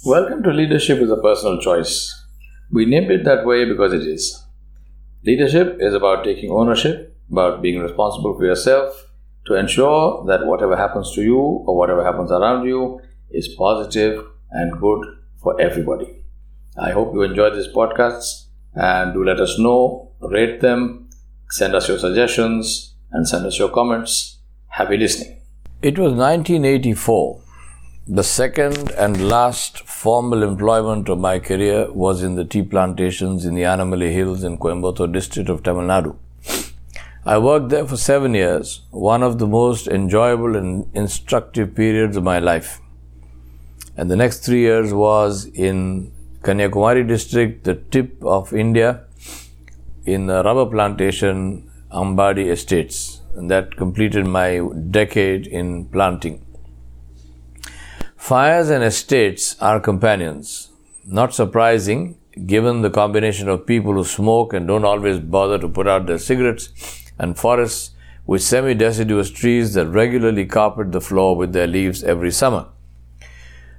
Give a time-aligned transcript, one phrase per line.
[0.00, 2.24] Welcome to Leadership is a Personal Choice.
[2.72, 4.44] We named it that way because it is.
[5.24, 9.12] Leadership is about taking ownership, about being responsible for yourself,
[9.46, 13.00] to ensure that whatever happens to you or whatever happens around you
[13.30, 15.06] is positive and good
[15.40, 16.24] for everybody.
[16.76, 21.10] I hope you enjoy these podcasts and do let us know, rate them,
[21.50, 24.38] send us your suggestions, and send us your comments.
[24.66, 25.40] Happy listening.
[25.80, 27.41] It was 1984
[28.08, 33.54] the second and last formal employment of my career was in the tea plantations in
[33.54, 36.16] the Annamalai Hills in Coimbatore district of Tamil Nadu.
[37.24, 42.24] I worked there for seven years, one of the most enjoyable and instructive periods of
[42.24, 42.80] my life.
[43.96, 49.04] And the next three years was in Kanyakumari district, the tip of India,
[50.04, 53.20] in the rubber plantation Ambadi Estates.
[53.36, 56.44] And that completed my decade in planting.
[58.22, 60.70] Fires and estates are companions.
[61.04, 65.88] Not surprising, given the combination of people who smoke and don't always bother to put
[65.88, 66.68] out their cigarettes,
[67.18, 72.30] and forests with semi deciduous trees that regularly carpet the floor with their leaves every
[72.30, 72.68] summer.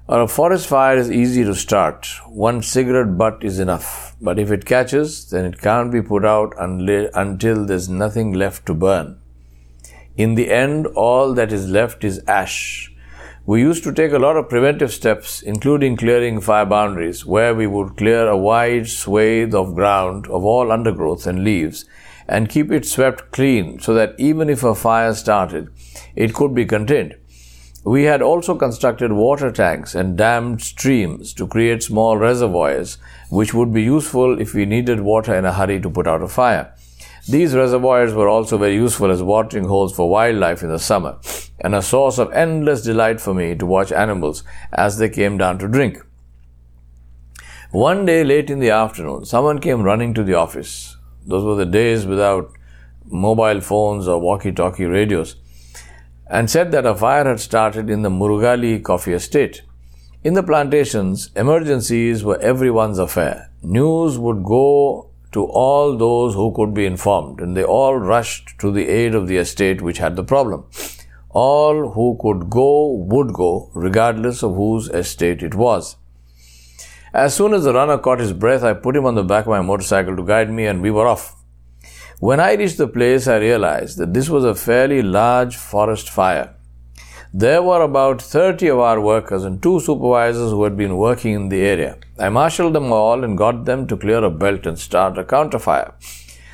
[0.09, 2.05] a forest fire is easy to start.
[2.27, 4.13] One cigarette butt is enough.
[4.19, 8.73] But if it catches, then it can't be put out until there's nothing left to
[8.73, 9.19] burn.
[10.17, 12.92] In the end, all that is left is ash
[13.45, 17.67] we used to take a lot of preventive steps, including clearing fire boundaries, where we
[17.67, 21.83] would clear a wide swathe of ground of all undergrowth and leaves
[22.25, 25.67] and keep it swept clean so that even if a fire started,
[26.15, 27.15] it could be contained.
[27.83, 32.97] We had also constructed water tanks and dammed streams to create small reservoirs,
[33.29, 36.29] which would be useful if we needed water in a hurry to put out a
[36.29, 36.73] fire.
[37.27, 41.19] These reservoirs were also very useful as watering holes for wildlife in the summer,
[41.61, 44.43] and a source of endless delight for me to watch animals
[44.73, 45.99] as they came down to drink.
[47.71, 50.97] One day late in the afternoon, someone came running to the office.
[51.25, 52.51] Those were the days without
[53.05, 55.37] mobile phones or walkie talkie radios,
[56.27, 59.61] and said that a fire had started in the Murugali coffee estate.
[60.25, 63.49] In the plantations, emergencies were everyone's affair.
[63.61, 68.71] News would go to all those who could be informed, and they all rushed to
[68.71, 70.65] the aid of the estate which had the problem.
[71.29, 75.95] All who could go would go, regardless of whose estate it was.
[77.13, 79.49] As soon as the runner caught his breath, I put him on the back of
[79.49, 81.35] my motorcycle to guide me, and we were off.
[82.19, 86.55] When I reached the place, I realized that this was a fairly large forest fire.
[87.35, 91.49] There were about 30 of our workers and two supervisors who had been working in
[91.49, 91.97] the area.
[92.19, 95.93] I marshaled them all and got them to clear a belt and start a counterfire.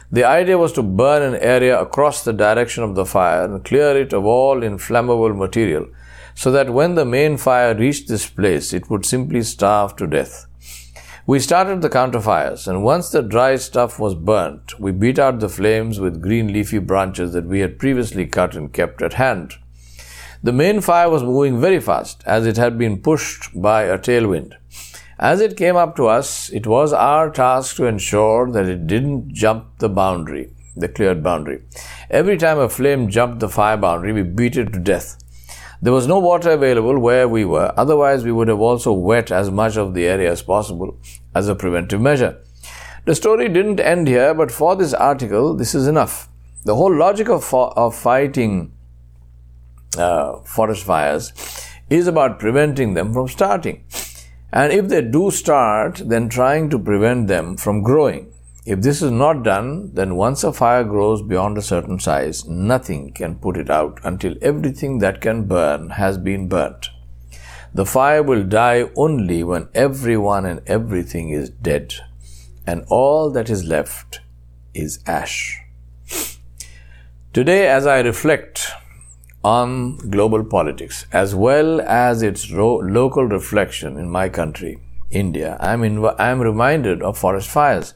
[0.09, 3.97] The idea was to burn an area across the direction of the fire and clear
[3.97, 5.85] it of all inflammable material
[6.33, 10.45] so that when the main fire reached this place, it would simply starve to death.
[11.27, 15.49] We started the counterfires, and once the dry stuff was burnt, we beat out the
[15.49, 19.55] flames with green leafy branches that we had previously cut and kept at hand.
[20.41, 24.53] The main fire was moving very fast as it had been pushed by a tailwind.
[25.19, 29.33] As it came up to us, it was our task to ensure that it didn't
[29.33, 31.63] jump the boundary, the cleared boundary.
[32.09, 35.17] Every time a flame jumped the fire boundary, we beat it to death.
[35.81, 39.51] There was no water available where we were, otherwise, we would have also wet as
[39.51, 40.97] much of the area as possible
[41.35, 42.37] as a preventive measure.
[43.03, 46.29] The story didn't end here, but for this article, this is enough.
[46.63, 48.71] The whole logic of, of fighting
[49.97, 51.33] uh, forest fires
[51.89, 53.83] is about preventing them from starting.
[54.51, 58.33] And if they do start, then trying to prevent them from growing.
[58.65, 63.13] If this is not done, then once a fire grows beyond a certain size, nothing
[63.13, 66.89] can put it out until everything that can burn has been burnt.
[67.73, 71.93] The fire will die only when everyone and everything is dead,
[72.65, 74.21] and all that is left
[74.73, 75.61] is ash.
[77.31, 78.58] Today, as I reflect
[79.49, 84.79] on global politics as well as its ro- local reflection in my country,
[85.09, 87.93] India, I'm, inv- reminded of forest fires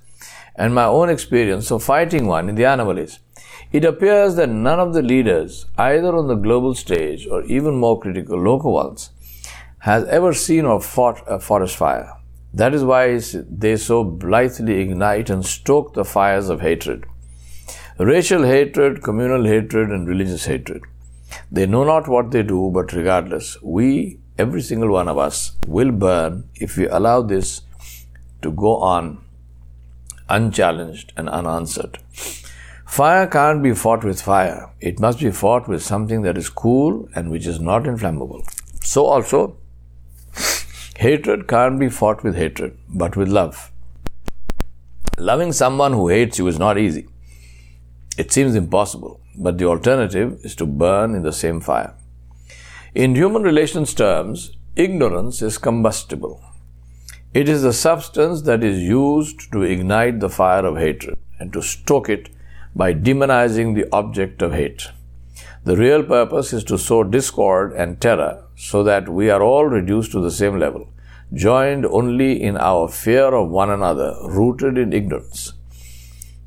[0.55, 3.19] and my own experience of fighting one in the Annamalais.
[3.71, 7.99] It appears that none of the leaders, either on the global stage or even more
[7.99, 9.09] critical, local ones,
[9.79, 12.13] has ever seen or fought a forest fire.
[12.53, 13.19] That is why
[13.63, 17.05] they so blithely ignite and stoke the fires of hatred.
[17.99, 20.83] Racial hatred, communal hatred, and religious hatred.
[21.51, 25.91] They know not what they do, but regardless, we, every single one of us, will
[25.91, 27.61] burn if we allow this
[28.41, 29.23] to go on
[30.29, 31.99] unchallenged and unanswered.
[32.85, 34.71] Fire can't be fought with fire.
[34.79, 38.45] It must be fought with something that is cool and which is not inflammable.
[38.81, 39.57] So also,
[40.97, 43.71] Hatred can't be fought with hatred, but with love.
[45.17, 47.07] Loving someone who hates you is not easy.
[48.17, 51.93] It seems impossible, but the alternative is to burn in the same fire.
[52.93, 56.43] In human relations terms, ignorance is combustible.
[57.33, 61.61] It is the substance that is used to ignite the fire of hatred and to
[61.61, 62.29] stoke it
[62.75, 64.87] by demonizing the object of hate.
[65.63, 70.11] The real purpose is to sow discord and terror so that we are all reduced
[70.11, 70.89] to the same level,
[71.33, 75.53] joined only in our fear of one another, rooted in ignorance.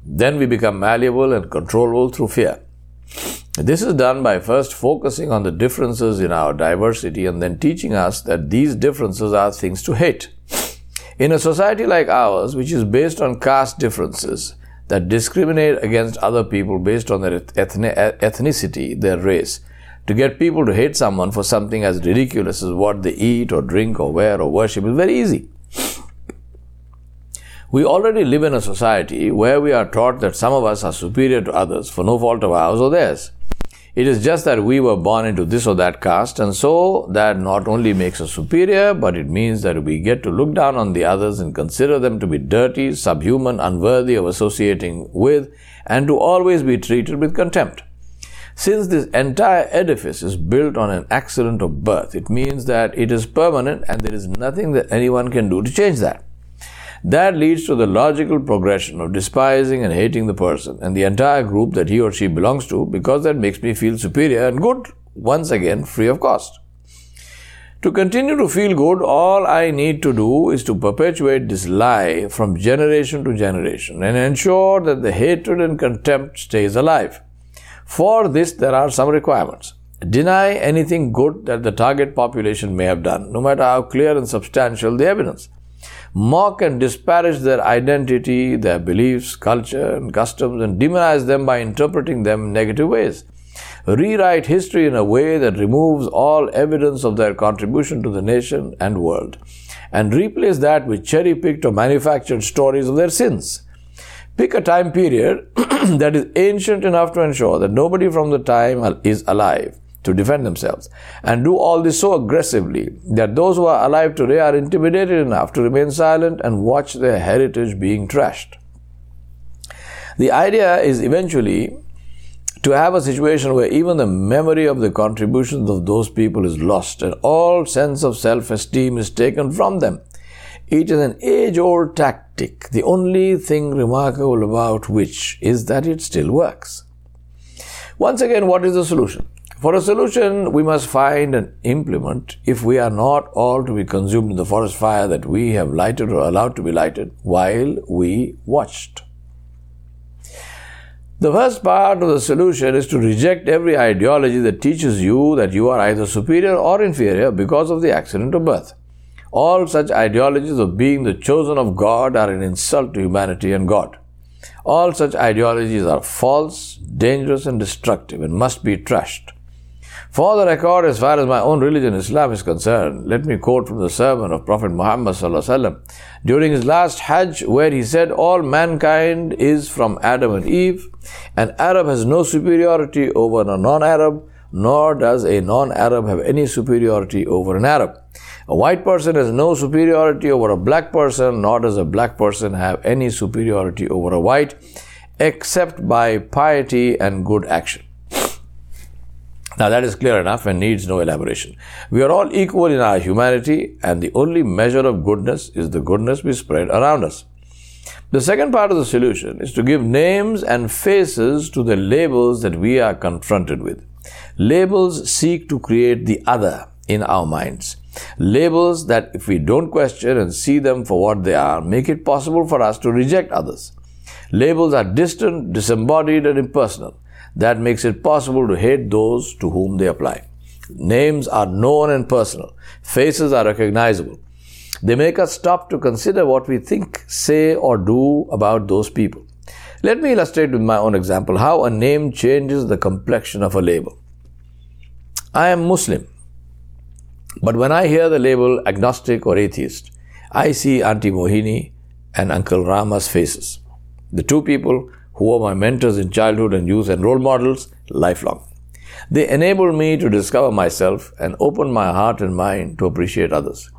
[0.04, 2.60] Then we become malleable and controllable through fear.
[3.56, 7.94] This is done by first focusing on the differences in our diversity and then teaching
[7.94, 10.30] us that these differences are things to hate.
[11.18, 14.54] In a society like ours, which is based on caste differences
[14.88, 19.60] that discriminate against other people based on their ethnicity, their race,
[20.06, 23.62] to get people to hate someone for something as ridiculous as what they eat or
[23.62, 25.48] drink or wear or worship is very easy.
[27.76, 30.94] We already live in a society where we are taught that some of us are
[30.94, 33.32] superior to others for no fault of ours or theirs.
[33.94, 37.38] It is just that we were born into this or that caste, and so that
[37.38, 40.94] not only makes us superior, but it means that we get to look down on
[40.94, 45.52] the others and consider them to be dirty, subhuman, unworthy of associating with,
[45.86, 47.82] and to always be treated with contempt.
[48.54, 53.12] Since this entire edifice is built on an accident of birth, it means that it
[53.12, 56.25] is permanent and there is nothing that anyone can do to change that.
[57.06, 61.44] That leads to the logical progression of despising and hating the person and the entire
[61.44, 64.88] group that he or she belongs to because that makes me feel superior and good,
[65.14, 66.58] once again, free of cost.
[67.82, 72.26] To continue to feel good, all I need to do is to perpetuate this lie
[72.26, 77.20] from generation to generation and ensure that the hatred and contempt stays alive.
[77.84, 79.74] For this, there are some requirements.
[80.10, 84.28] Deny anything good that the target population may have done, no matter how clear and
[84.28, 85.48] substantial the evidence
[86.16, 92.22] mock and disparage their identity, their beliefs, culture, and customs, and demonize them by interpreting
[92.22, 93.24] them in negative ways.
[93.86, 98.74] Rewrite history in a way that removes all evidence of their contribution to the nation
[98.80, 99.36] and world,
[99.92, 103.62] and replace that with cherry picked or manufactured stories of their sins.
[104.38, 109.00] Pick a time period that is ancient enough to ensure that nobody from the time
[109.04, 110.88] is alive to defend themselves
[111.22, 115.52] and do all this so aggressively that those who are alive today are intimidated enough
[115.52, 118.54] to remain silent and watch their heritage being trashed.
[120.18, 121.76] The idea is eventually
[122.62, 126.58] to have a situation where even the memory of the contributions of those people is
[126.58, 130.00] lost and all sense of self esteem is taken from them.
[130.66, 136.00] It is an age old tactic, the only thing remarkable about which is that it
[136.00, 136.82] still works.
[137.98, 139.28] Once again, what is the solution?
[139.66, 143.84] For a solution, we must find and implement if we are not all to be
[143.84, 147.76] consumed in the forest fire that we have lighted or allowed to be lighted while
[147.88, 149.02] we watched.
[151.18, 155.52] The first part of the solution is to reject every ideology that teaches you that
[155.52, 158.72] you are either superior or inferior because of the accident of birth.
[159.32, 163.66] All such ideologies of being the chosen of God are an insult to humanity and
[163.66, 163.98] God.
[164.64, 169.32] All such ideologies are false, dangerous, and destructive and must be trashed.
[170.16, 173.68] For the record, as far as my own religion, Islam, is concerned, let me quote
[173.68, 175.14] from the sermon of Prophet Muhammad
[176.24, 180.86] during his last Hajj, where he said, All mankind is from Adam and Eve.
[181.36, 186.20] An Arab has no superiority over a non Arab, nor does a non Arab have
[186.20, 187.98] any superiority over an Arab.
[188.48, 192.54] A white person has no superiority over a black person, nor does a black person
[192.54, 194.54] have any superiority over a white,
[195.20, 197.85] except by piety and good action.
[199.58, 201.56] Now that is clear enough and needs no elaboration.
[201.90, 205.80] We are all equal in our humanity and the only measure of goodness is the
[205.80, 207.24] goodness we spread around us.
[208.10, 212.42] The second part of the solution is to give names and faces to the labels
[212.42, 213.82] that we are confronted with.
[214.36, 217.76] Labels seek to create the other in our minds.
[218.18, 222.04] Labels that, if we don't question and see them for what they are, make it
[222.04, 223.72] possible for us to reject others.
[224.30, 226.98] Labels are distant, disembodied, and impersonal
[227.36, 230.26] that makes it possible to hate those to whom they apply.
[230.70, 232.56] Names are known and personal.
[232.82, 234.18] Faces are recognizable.
[234.82, 239.24] They make us stop to consider what we think, say, or do about those people.
[239.82, 243.62] Let me illustrate with my own example how a name changes the complexion of a
[243.62, 243.98] label.
[245.34, 246.08] I am Muslim,
[247.42, 249.90] but when I hear the label agnostic or atheist,
[250.32, 251.72] I see Auntie Mohini
[252.14, 253.60] and Uncle Rama's faces.
[254.12, 258.46] The two people who were my mentors in childhood and youth and role models lifelong.
[259.10, 263.70] They enabled me to discover myself and open my heart and mind to appreciate others.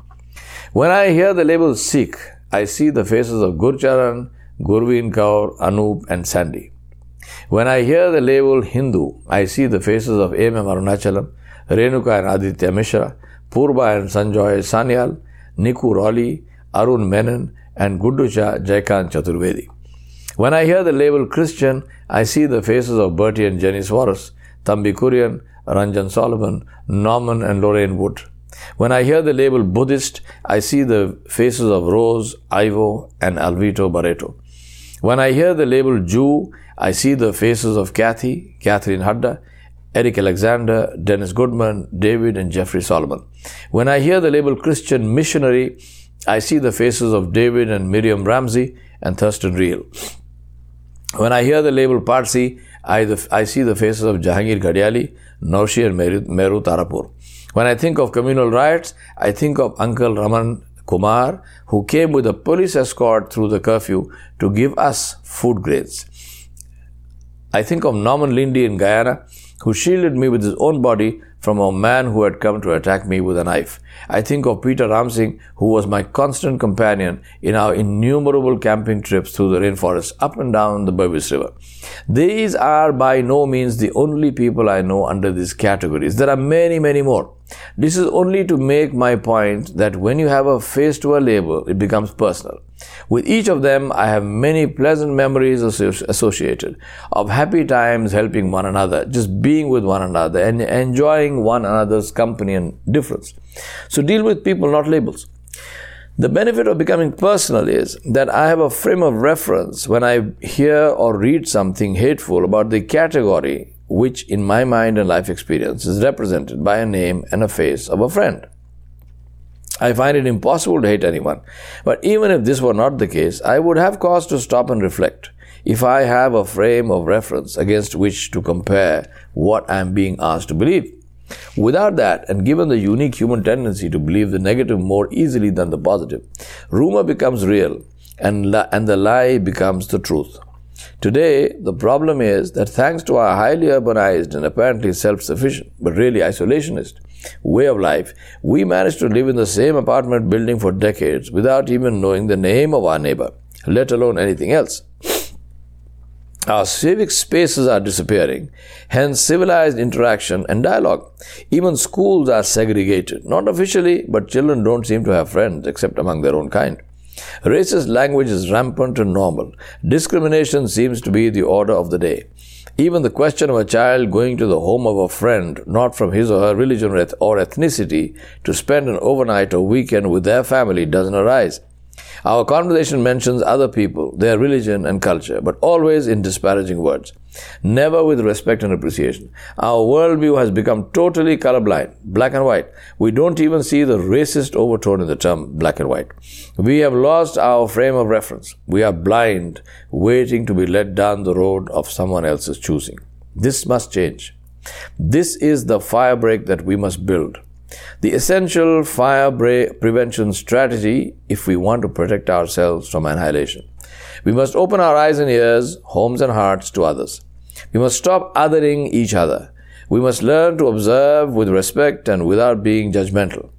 [0.72, 2.16] When I hear the label Sikh,
[2.52, 4.30] I see the faces of Gurcharan,
[4.60, 6.72] Gurveen Kaur, Anup, and Sandy.
[7.48, 10.54] When I hear the label Hindu, I see the faces of A.M.
[10.54, 11.32] Arunachalam,
[11.68, 13.16] Renuka and Aditya Mishra,
[13.50, 15.20] Purba and Sanjoy Sanyal,
[15.58, 19.68] Niku Raleigh, Arun Menon, and Gudducha Jaikant Chaturvedi.
[20.38, 24.30] When I hear the label Christian, I see the faces of Bertie and Jenny Suarez,
[24.64, 28.20] Thambi Kurian, Ranjan Solomon, Norman and Lorraine Wood.
[28.76, 33.90] When I hear the label Buddhist, I see the faces of Rose, Ivo, and Alvito
[33.90, 34.36] Barreto.
[35.00, 39.40] When I hear the label Jew, I see the faces of Kathy, Catherine Hadda,
[39.92, 43.26] Eric Alexander, Dennis Goodman, David, and Jeffrey Solomon.
[43.72, 45.80] When I hear the label Christian missionary,
[46.28, 49.84] I see the faces of David and Miriam Ramsey and Thurston Reel.
[51.16, 55.16] When I hear the label Parsi, I, the, I see the faces of Jahangir Gadiali,
[55.42, 57.10] Norshi, and Meru, Meru Tarapur.
[57.54, 62.26] When I think of communal riots, I think of Uncle Raman Kumar, who came with
[62.26, 66.04] a police escort through the curfew to give us food grains.
[67.54, 69.24] I think of Norman Lindy in Guyana,
[69.62, 73.06] who shielded me with his own body from a man who had come to attack
[73.06, 73.80] me with a knife.
[74.08, 79.32] I think of Peter Ramsing, who was my constant companion in our innumerable camping trips
[79.32, 81.52] through the rainforest up and down the Berbice River.
[82.08, 86.16] These are by no means the only people I know under these categories.
[86.16, 87.32] There are many, many more.
[87.76, 91.18] This is only to make my point that when you have a face to a
[91.18, 92.60] label, it becomes personal.
[93.08, 96.76] With each of them, I have many pleasant memories associated
[97.12, 102.12] of happy times helping one another, just being with one another and enjoying one another's
[102.12, 103.34] company and difference.
[103.88, 105.26] So deal with people, not labels.
[106.18, 110.32] The benefit of becoming personal is that I have a frame of reference when I
[110.40, 115.86] hear or read something hateful about the category which, in my mind and life experience,
[115.86, 118.46] is represented by a name and a face of a friend.
[119.80, 121.40] I find it impossible to hate anyone.
[121.84, 124.82] But even if this were not the case, I would have cause to stop and
[124.82, 125.30] reflect
[125.64, 130.16] if I have a frame of reference against which to compare what I am being
[130.18, 130.94] asked to believe.
[131.56, 135.70] Without that, and given the unique human tendency to believe the negative more easily than
[135.70, 136.24] the positive,
[136.70, 137.82] rumor becomes real
[138.18, 140.38] and, la- and the lie becomes the truth.
[141.00, 145.96] Today, the problem is that thanks to our highly urbanized and apparently self sufficient, but
[145.96, 146.94] really isolationist,
[147.42, 151.70] way of life, we managed to live in the same apartment building for decades without
[151.70, 153.32] even knowing the name of our neighbor,
[153.66, 154.82] let alone anything else.
[156.46, 158.50] Our civic spaces are disappearing,
[158.88, 161.10] hence civilized interaction and dialogue.
[161.50, 166.22] Even schools are segregated, not officially, but children don't seem to have friends except among
[166.22, 166.80] their own kind.
[167.44, 169.52] Racist language is rampant and normal.
[169.86, 172.24] Discrimination seems to be the order of the day.
[172.76, 176.12] Even the question of a child going to the home of a friend, not from
[176.12, 180.86] his or her religion or ethnicity, to spend an overnight or weekend with their family
[180.86, 181.60] doesn't arise.
[182.24, 187.12] Our conversation mentions other people, their religion and culture, but always in disparaging words,
[187.62, 189.30] never with respect and appreciation.
[189.58, 192.68] Our worldview has become totally colorblind, black and white.
[192.98, 196.08] We don't even see the racist overtone in the term black and white.
[196.56, 198.54] We have lost our frame of reference.
[198.66, 202.98] We are blind, waiting to be led down the road of someone else's choosing.
[203.34, 204.34] This must change.
[204.98, 207.38] This is the firebreak that we must build.
[208.00, 213.68] The essential fire prevention strategy if we want to protect ourselves from annihilation.
[214.24, 217.20] We must open our eyes and ears, homes and hearts to others.
[217.72, 219.52] We must stop othering each other.
[219.88, 223.50] We must learn to observe with respect and without being judgmental.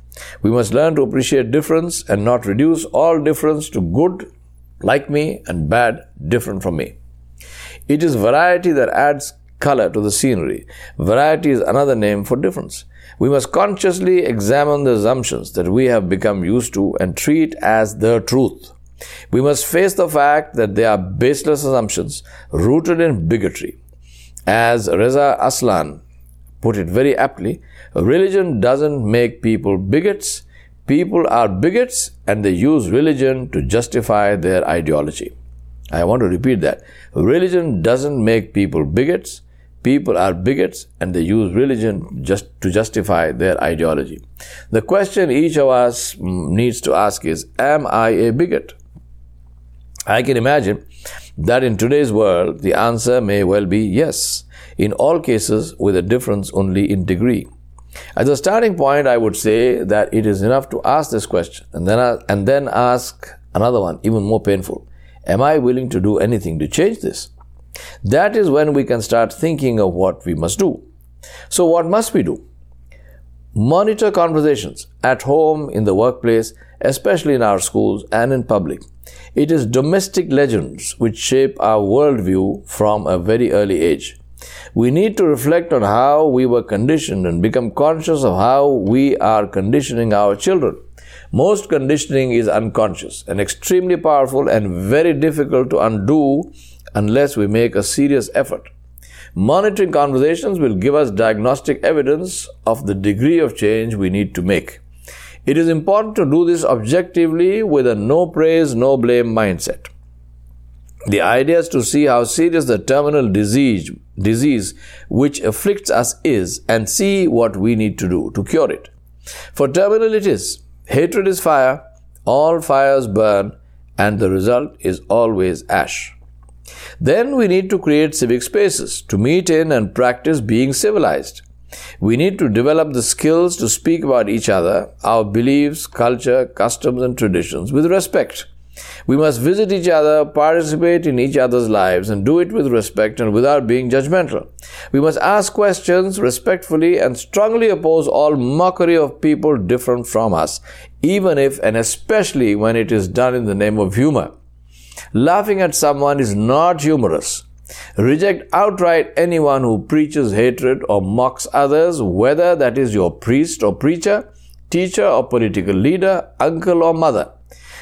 [0.41, 4.31] We must learn to appreciate difference and not reduce all difference to good,
[4.81, 6.97] like me, and bad, different from me.
[7.87, 10.65] It is variety that adds color to the scenery.
[10.97, 12.85] Variety is another name for difference.
[13.17, 17.97] We must consciously examine the assumptions that we have become used to and treat as
[17.97, 18.71] the truth.
[19.31, 23.77] We must face the fact that they are baseless assumptions rooted in bigotry.
[24.45, 26.01] As Reza Aslan
[26.61, 27.61] put it very aptly,
[27.93, 30.43] religion doesn't make people bigots.
[30.87, 35.33] People are bigots and they use religion to justify their ideology.
[35.91, 36.81] I want to repeat that.
[37.13, 39.41] Religion doesn't make people bigots
[39.83, 44.21] people are bigots and they use religion just to justify their ideology.
[44.71, 48.73] The question each of us mm, needs to ask is, am I a bigot?
[50.09, 50.85] I can imagine
[51.37, 54.43] that in today's world, the answer may well be yes,
[54.75, 57.45] in all cases with a difference only in degree.
[58.15, 61.67] As a starting point, I would say that it is enough to ask this question
[61.73, 64.87] and then, and then ask another one, even more painful.
[65.27, 67.29] Am I willing to do anything to change this?
[68.03, 70.81] That is when we can start thinking of what we must do.
[71.49, 72.48] So, what must we do?
[73.55, 78.79] Monitor conversations at home, in the workplace, especially in our schools and in public.
[79.33, 84.19] It is domestic legends which shape our worldview from a very early age.
[84.75, 89.17] We need to reflect on how we were conditioned and become conscious of how we
[89.17, 90.77] are conditioning our children.
[91.31, 96.53] Most conditioning is unconscious and extremely powerful and very difficult to undo
[96.93, 98.69] unless we make a serious effort.
[99.35, 104.41] Monitoring conversations will give us diagnostic evidence of the degree of change we need to
[104.41, 104.79] make.
[105.45, 109.87] It is important to do this objectively with a no praise, no blame mindset.
[111.07, 114.73] The idea is to see how serious the terminal disease, disease
[115.09, 118.89] which afflicts us is and see what we need to do to cure it.
[119.53, 120.61] For terminal it is.
[120.87, 121.83] Hatred is fire,
[122.25, 123.55] all fires burn,
[123.97, 126.13] and the result is always ash.
[126.99, 131.41] Then we need to create civic spaces to meet in and practice being civilized.
[131.99, 137.01] We need to develop the skills to speak about each other, our beliefs, culture, customs,
[137.01, 138.47] and traditions with respect.
[139.07, 143.19] We must visit each other, participate in each other's lives, and do it with respect
[143.19, 144.47] and without being judgmental.
[144.91, 150.61] We must ask questions respectfully and strongly oppose all mockery of people different from us,
[151.01, 154.31] even if and especially when it is done in the name of humor.
[155.13, 157.43] Laughing at someone is not humorous.
[157.97, 163.75] Reject outright anyone who preaches hatred or mocks others, whether that is your priest or
[163.75, 164.31] preacher,
[164.69, 167.31] teacher or political leader, uncle or mother.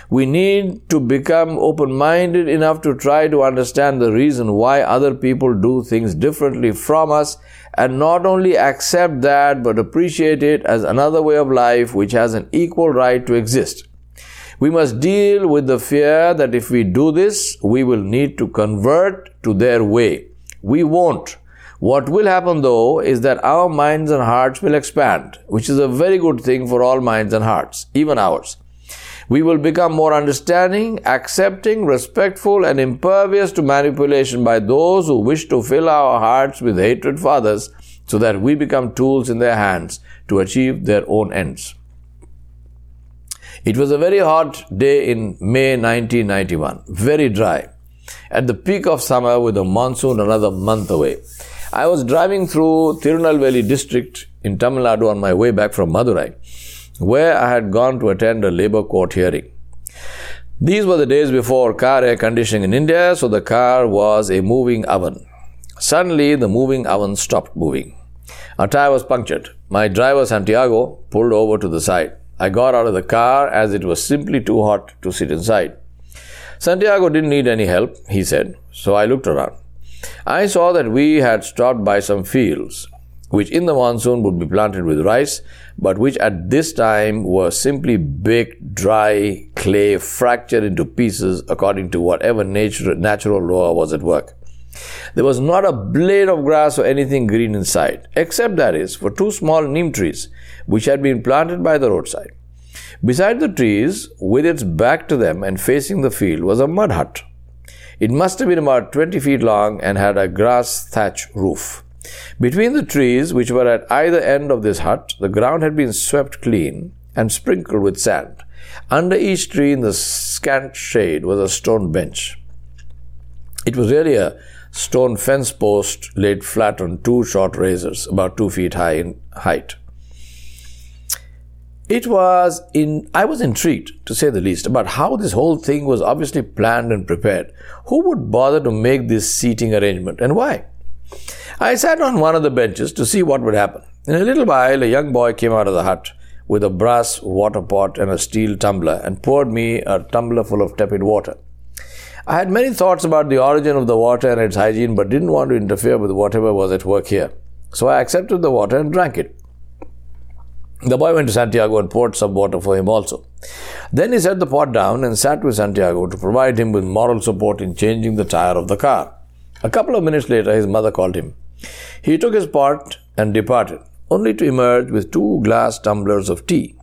[0.10, 5.14] We need to become open minded enough to try to understand the reason why other
[5.14, 7.38] people do things differently from us
[7.78, 12.34] and not only accept that but appreciate it as another way of life which has
[12.34, 13.86] an equal right to exist.
[14.60, 18.48] We must deal with the fear that if we do this, we will need to
[18.48, 20.30] convert to their way.
[20.64, 21.38] We won't.
[21.80, 25.88] What will happen though is that our minds and hearts will expand, which is a
[25.88, 28.58] very good thing for all minds and hearts, even ours.
[29.30, 35.48] We will become more understanding, accepting, respectful, and impervious to manipulation by those who wish
[35.50, 37.70] to fill our hearts with hatred for others
[38.08, 41.76] so that we become tools in their hands to achieve their own ends.
[43.70, 47.68] It was a very hot day in May 1991, very dry,
[48.32, 51.18] at the peak of summer with the monsoon another month away.
[51.74, 56.30] I was driving through Tirunelveli district in Tamil Nadu on my way back from Madurai,
[57.00, 59.52] where I had gone to attend a labor court hearing.
[60.62, 64.40] These were the days before car air conditioning in India, so the car was a
[64.40, 65.26] moving oven.
[65.78, 68.00] Suddenly, the moving oven stopped moving.
[68.58, 69.50] A tire was punctured.
[69.68, 72.14] My driver, Santiago, pulled over to the side.
[72.40, 75.78] I got out of the car as it was simply too hot to sit inside.
[76.60, 79.56] Santiago didn't need any help, he said, so I looked around.
[80.26, 82.88] I saw that we had stopped by some fields,
[83.30, 85.42] which in the monsoon would be planted with rice,
[85.78, 92.02] but which at this time were simply baked, dry clay fractured into pieces according to
[92.02, 94.34] whatever nature, natural law was at work.
[95.16, 98.96] There was not a blade of grass or anything green in sight, except that is
[98.96, 100.30] for two small neem trees
[100.68, 102.32] which had been planted by the roadside.
[103.04, 106.92] Beside the trees, with its back to them and facing the field, was a mud
[106.92, 107.24] hut.
[108.00, 111.84] It must have been about 20 feet long and had a grass thatch roof.
[112.40, 115.94] Between the trees, which were at either end of this hut, the ground had been
[115.94, 118.44] swept clean and sprinkled with sand.
[118.92, 122.40] Under each tree, in the scant shade, was a stone bench.
[123.66, 124.40] It was really a
[124.72, 129.76] stone fence post laid flat on two short razors, about two feet high in height.
[131.90, 135.86] It was in, I was intrigued, to say the least, about how this whole thing
[135.86, 137.54] was obviously planned and prepared.
[137.86, 140.66] Who would bother to make this seating arrangement and why?
[141.62, 143.84] I sat on one of the benches to see what would happen.
[144.06, 146.12] In a little while, a young boy came out of the hut
[146.48, 150.62] with a brass water pot and a steel tumbler and poured me a tumbler full
[150.62, 151.38] of tepid water.
[152.26, 155.32] I had many thoughts about the origin of the water and its hygiene, but didn't
[155.32, 157.32] want to interfere with whatever was at work here.
[157.74, 159.40] So I accepted the water and drank it.
[160.82, 163.26] The boy went to Santiago and poured some water for him also.
[163.92, 167.20] Then he set the pot down and sat with Santiago to provide him with moral
[167.20, 169.14] support in changing the tire of the car.
[169.64, 171.34] A couple of minutes later, his mother called him.
[172.04, 173.80] He took his pot and departed,
[174.12, 176.76] only to emerge with two glass tumblers of tea.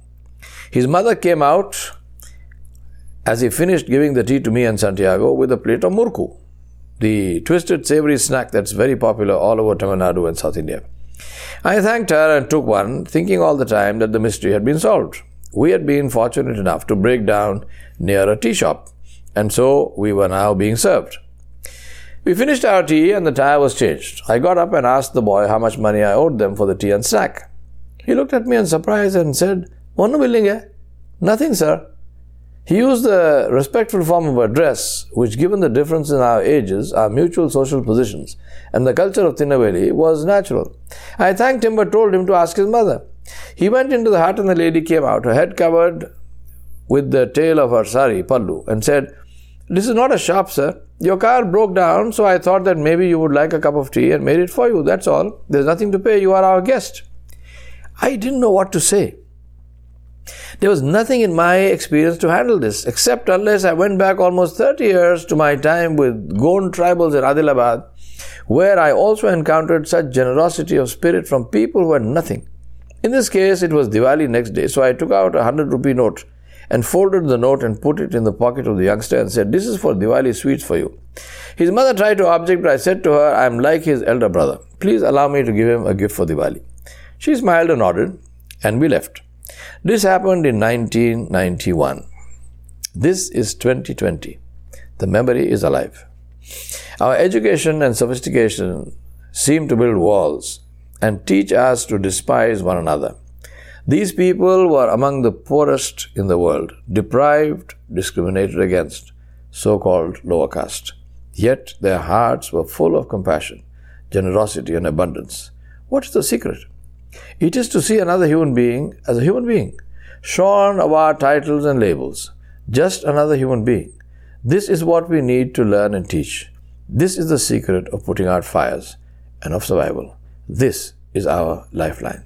[0.72, 1.92] His mother came out
[3.24, 6.36] as he finished giving the tea to me and Santiago with a plate of murku,
[6.98, 10.82] the twisted savory snack that's very popular all over Tamil Nadu and South India.
[11.66, 14.78] I thanked her and took one, thinking all the time that the mystery had been
[14.78, 15.22] solved.
[15.54, 17.64] We had been fortunate enough to break down
[17.98, 18.90] near a tea shop,
[19.34, 21.16] and so we were now being served.
[22.24, 24.22] We finished our tea and the tire was changed.
[24.28, 26.74] I got up and asked the boy how much money I owed them for the
[26.74, 27.50] tea and snack.
[28.04, 30.64] He looked at me in surprise and said, One billing, eh?
[31.20, 31.86] Nothing, sir.
[32.66, 37.10] He used the respectful form of address, which, given the difference in our ages, our
[37.10, 38.38] mutual social positions,
[38.72, 40.74] and the culture of Tinnevelly, was natural.
[41.18, 43.02] I thanked him but told him to ask his mother.
[43.54, 46.10] He went into the hut and the lady came out, her head covered
[46.88, 49.14] with the tail of her sari, pallu, and said,
[49.68, 50.80] This is not a shop, sir.
[51.00, 53.90] Your car broke down, so I thought that maybe you would like a cup of
[53.90, 54.82] tea and made it for you.
[54.82, 55.42] That's all.
[55.50, 56.18] There's nothing to pay.
[56.18, 57.02] You are our guest.
[58.00, 59.16] I didn't know what to say.
[60.60, 64.56] There was nothing in my experience to handle this, except unless I went back almost
[64.56, 67.84] 30 years to my time with Gond tribals in Adilabad,
[68.46, 72.48] where I also encountered such generosity of spirit from people who had nothing.
[73.02, 75.92] In this case, it was Diwali next day, so I took out a 100 rupee
[75.92, 76.24] note
[76.70, 79.52] and folded the note and put it in the pocket of the youngster and said,
[79.52, 80.98] This is for Diwali sweets for you.
[81.56, 84.28] His mother tried to object, but I said to her, I am like his elder
[84.28, 84.58] brother.
[84.80, 86.62] Please allow me to give him a gift for Diwali.
[87.18, 88.18] She smiled and nodded,
[88.62, 89.20] and we left.
[89.82, 92.06] This happened in 1991.
[92.94, 94.38] This is 2020.
[94.98, 96.06] The memory is alive.
[97.00, 98.96] Our education and sophistication
[99.32, 100.60] seem to build walls
[101.02, 103.16] and teach us to despise one another.
[103.86, 109.12] These people were among the poorest in the world, deprived, discriminated against,
[109.50, 110.94] so called lower caste.
[111.34, 113.64] Yet their hearts were full of compassion,
[114.10, 115.50] generosity, and abundance.
[115.88, 116.64] What is the secret?
[117.40, 119.78] It is to see another human being as a human being,
[120.20, 122.32] shorn of our titles and labels,
[122.70, 123.92] just another human being.
[124.42, 126.50] This is what we need to learn and teach.
[126.88, 128.96] This is the secret of putting out fires
[129.42, 130.16] and of survival.
[130.48, 132.24] This is our lifeline.